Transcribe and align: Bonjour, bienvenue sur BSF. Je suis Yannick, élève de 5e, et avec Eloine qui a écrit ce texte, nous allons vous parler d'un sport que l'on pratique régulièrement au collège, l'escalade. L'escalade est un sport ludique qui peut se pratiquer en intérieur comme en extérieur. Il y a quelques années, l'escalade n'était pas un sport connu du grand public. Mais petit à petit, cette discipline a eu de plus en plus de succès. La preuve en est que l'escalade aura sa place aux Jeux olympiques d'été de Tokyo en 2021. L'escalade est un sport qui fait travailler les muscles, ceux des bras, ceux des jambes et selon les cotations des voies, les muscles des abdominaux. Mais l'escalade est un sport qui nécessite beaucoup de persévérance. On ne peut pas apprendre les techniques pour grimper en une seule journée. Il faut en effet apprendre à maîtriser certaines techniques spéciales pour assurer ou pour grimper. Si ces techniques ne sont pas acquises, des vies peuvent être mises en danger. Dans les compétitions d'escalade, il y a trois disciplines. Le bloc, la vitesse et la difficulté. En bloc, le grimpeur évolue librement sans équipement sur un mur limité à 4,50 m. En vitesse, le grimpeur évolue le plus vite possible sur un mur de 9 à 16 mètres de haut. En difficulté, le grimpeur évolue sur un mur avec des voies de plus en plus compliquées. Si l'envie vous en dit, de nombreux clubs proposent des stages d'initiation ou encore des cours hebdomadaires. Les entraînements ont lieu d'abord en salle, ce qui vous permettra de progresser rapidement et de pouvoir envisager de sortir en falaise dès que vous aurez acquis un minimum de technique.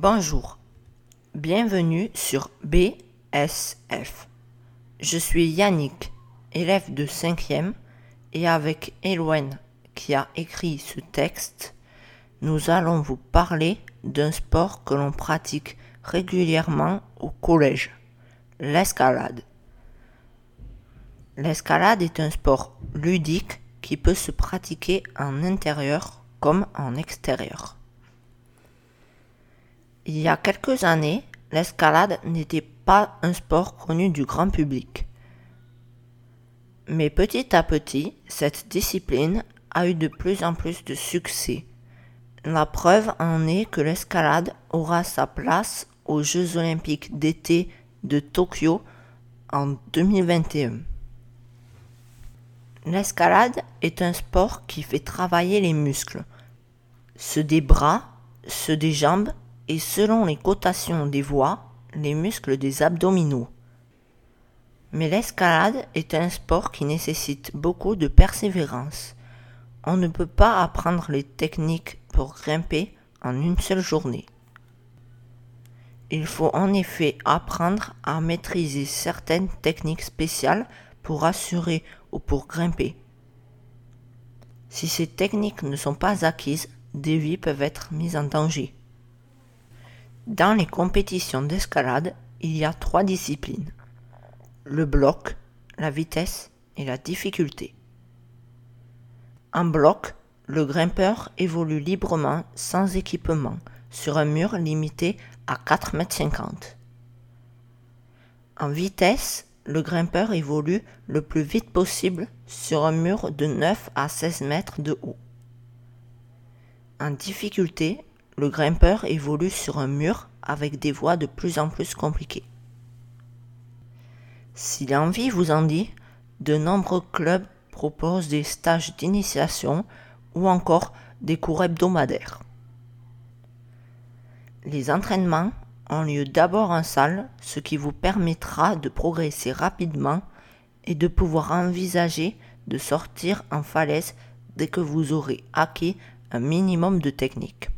Bonjour, 0.00 0.58
bienvenue 1.34 2.08
sur 2.14 2.50
BSF. 2.62 4.28
Je 5.00 5.18
suis 5.18 5.48
Yannick, 5.48 6.12
élève 6.52 6.94
de 6.94 7.04
5e, 7.04 7.72
et 8.32 8.46
avec 8.46 8.92
Eloine 9.02 9.58
qui 9.96 10.14
a 10.14 10.28
écrit 10.36 10.78
ce 10.78 11.00
texte, 11.00 11.74
nous 12.42 12.70
allons 12.70 13.00
vous 13.00 13.16
parler 13.16 13.80
d'un 14.04 14.30
sport 14.30 14.84
que 14.84 14.94
l'on 14.94 15.10
pratique 15.10 15.76
régulièrement 16.04 17.00
au 17.18 17.30
collège, 17.30 17.90
l'escalade. 18.60 19.42
L'escalade 21.36 22.02
est 22.02 22.20
un 22.20 22.30
sport 22.30 22.78
ludique 22.94 23.60
qui 23.82 23.96
peut 23.96 24.14
se 24.14 24.30
pratiquer 24.30 25.02
en 25.18 25.42
intérieur 25.42 26.22
comme 26.38 26.66
en 26.76 26.94
extérieur. 26.94 27.77
Il 30.08 30.16
y 30.16 30.26
a 30.26 30.38
quelques 30.38 30.84
années, 30.84 31.22
l'escalade 31.52 32.18
n'était 32.24 32.62
pas 32.62 33.18
un 33.20 33.34
sport 33.34 33.76
connu 33.76 34.08
du 34.08 34.24
grand 34.24 34.48
public. 34.48 35.06
Mais 36.88 37.10
petit 37.10 37.54
à 37.54 37.62
petit, 37.62 38.14
cette 38.26 38.68
discipline 38.68 39.44
a 39.70 39.86
eu 39.86 39.92
de 39.92 40.08
plus 40.08 40.42
en 40.44 40.54
plus 40.54 40.82
de 40.82 40.94
succès. 40.94 41.66
La 42.46 42.64
preuve 42.64 43.12
en 43.18 43.46
est 43.46 43.66
que 43.66 43.82
l'escalade 43.82 44.54
aura 44.70 45.04
sa 45.04 45.26
place 45.26 45.86
aux 46.06 46.22
Jeux 46.22 46.56
olympiques 46.56 47.18
d'été 47.18 47.68
de 48.02 48.18
Tokyo 48.18 48.82
en 49.52 49.74
2021. 49.92 50.78
L'escalade 52.86 53.60
est 53.82 54.00
un 54.00 54.14
sport 54.14 54.64
qui 54.64 54.82
fait 54.82 55.00
travailler 55.00 55.60
les 55.60 55.74
muscles, 55.74 56.24
ceux 57.16 57.44
des 57.44 57.60
bras, 57.60 58.04
ceux 58.46 58.78
des 58.78 58.92
jambes 58.92 59.34
et 59.68 59.78
selon 59.78 60.24
les 60.24 60.36
cotations 60.36 61.06
des 61.06 61.22
voies, 61.22 61.70
les 61.94 62.14
muscles 62.14 62.56
des 62.56 62.82
abdominaux. 62.82 63.48
Mais 64.92 65.08
l'escalade 65.08 65.86
est 65.94 66.14
un 66.14 66.30
sport 66.30 66.72
qui 66.72 66.84
nécessite 66.84 67.54
beaucoup 67.54 67.94
de 67.94 68.08
persévérance. 68.08 69.14
On 69.84 69.96
ne 69.96 70.08
peut 70.08 70.26
pas 70.26 70.62
apprendre 70.62 71.06
les 71.10 71.24
techniques 71.24 72.00
pour 72.12 72.34
grimper 72.34 72.96
en 73.22 73.34
une 73.40 73.58
seule 73.58 73.80
journée. 73.80 74.26
Il 76.10 76.26
faut 76.26 76.50
en 76.54 76.72
effet 76.72 77.18
apprendre 77.26 77.94
à 78.02 78.22
maîtriser 78.22 78.86
certaines 78.86 79.48
techniques 79.60 80.02
spéciales 80.02 80.66
pour 81.02 81.24
assurer 81.24 81.84
ou 82.12 82.18
pour 82.18 82.46
grimper. 82.46 82.96
Si 84.70 84.88
ces 84.88 85.06
techniques 85.06 85.62
ne 85.62 85.76
sont 85.76 85.94
pas 85.94 86.24
acquises, 86.24 86.68
des 86.94 87.18
vies 87.18 87.36
peuvent 87.36 87.62
être 87.62 87.92
mises 87.92 88.16
en 88.16 88.24
danger. 88.24 88.74
Dans 90.28 90.52
les 90.52 90.66
compétitions 90.66 91.40
d'escalade, 91.40 92.14
il 92.42 92.54
y 92.54 92.66
a 92.66 92.74
trois 92.74 93.02
disciplines. 93.02 93.72
Le 94.64 94.84
bloc, 94.84 95.38
la 95.78 95.88
vitesse 95.88 96.50
et 96.76 96.84
la 96.84 96.98
difficulté. 96.98 97.74
En 99.54 99.64
bloc, 99.64 100.14
le 100.44 100.66
grimpeur 100.66 101.32
évolue 101.38 101.80
librement 101.80 102.44
sans 102.54 102.94
équipement 102.94 103.56
sur 103.88 104.18
un 104.18 104.26
mur 104.26 104.58
limité 104.58 105.16
à 105.46 105.54
4,50 105.54 106.26
m. 106.32 106.58
En 108.60 108.68
vitesse, 108.68 109.46
le 109.64 109.80
grimpeur 109.80 110.34
évolue 110.34 110.82
le 111.06 111.22
plus 111.22 111.40
vite 111.40 111.70
possible 111.70 112.28
sur 112.46 112.84
un 112.84 112.92
mur 112.92 113.30
de 113.30 113.46
9 113.46 113.88
à 113.94 114.10
16 114.10 114.42
mètres 114.42 114.82
de 114.82 114.98
haut. 115.00 115.16
En 117.00 117.12
difficulté, 117.12 118.04
le 118.38 118.48
grimpeur 118.50 119.04
évolue 119.04 119.50
sur 119.50 119.78
un 119.78 119.88
mur 119.88 120.28
avec 120.42 120.78
des 120.78 120.92
voies 120.92 121.16
de 121.16 121.26
plus 121.26 121.58
en 121.58 121.68
plus 121.68 121.96
compliquées. 121.96 122.44
Si 124.54 124.86
l'envie 124.86 125.28
vous 125.28 125.50
en 125.50 125.62
dit, 125.62 125.90
de 126.38 126.56
nombreux 126.56 127.02
clubs 127.12 127.46
proposent 127.72 128.28
des 128.28 128.44
stages 128.44 128.96
d'initiation 128.96 129.84
ou 130.36 130.48
encore 130.48 130.92
des 131.20 131.36
cours 131.36 131.64
hebdomadaires. 131.64 132.40
Les 134.64 134.88
entraînements 134.90 135.50
ont 135.90 136.02
lieu 136.02 136.24
d'abord 136.24 136.70
en 136.70 136.84
salle, 136.84 137.28
ce 137.40 137.58
qui 137.58 137.76
vous 137.76 137.92
permettra 137.92 138.76
de 138.76 138.88
progresser 138.88 139.50
rapidement 139.50 140.22
et 140.84 140.94
de 140.94 141.08
pouvoir 141.08 141.50
envisager 141.50 142.36
de 142.68 142.78
sortir 142.78 143.42
en 143.50 143.64
falaise 143.64 144.14
dès 144.56 144.68
que 144.68 144.80
vous 144.80 145.12
aurez 145.12 145.42
acquis 145.52 145.96
un 146.30 146.40
minimum 146.40 147.00
de 147.00 147.10
technique. 147.10 147.70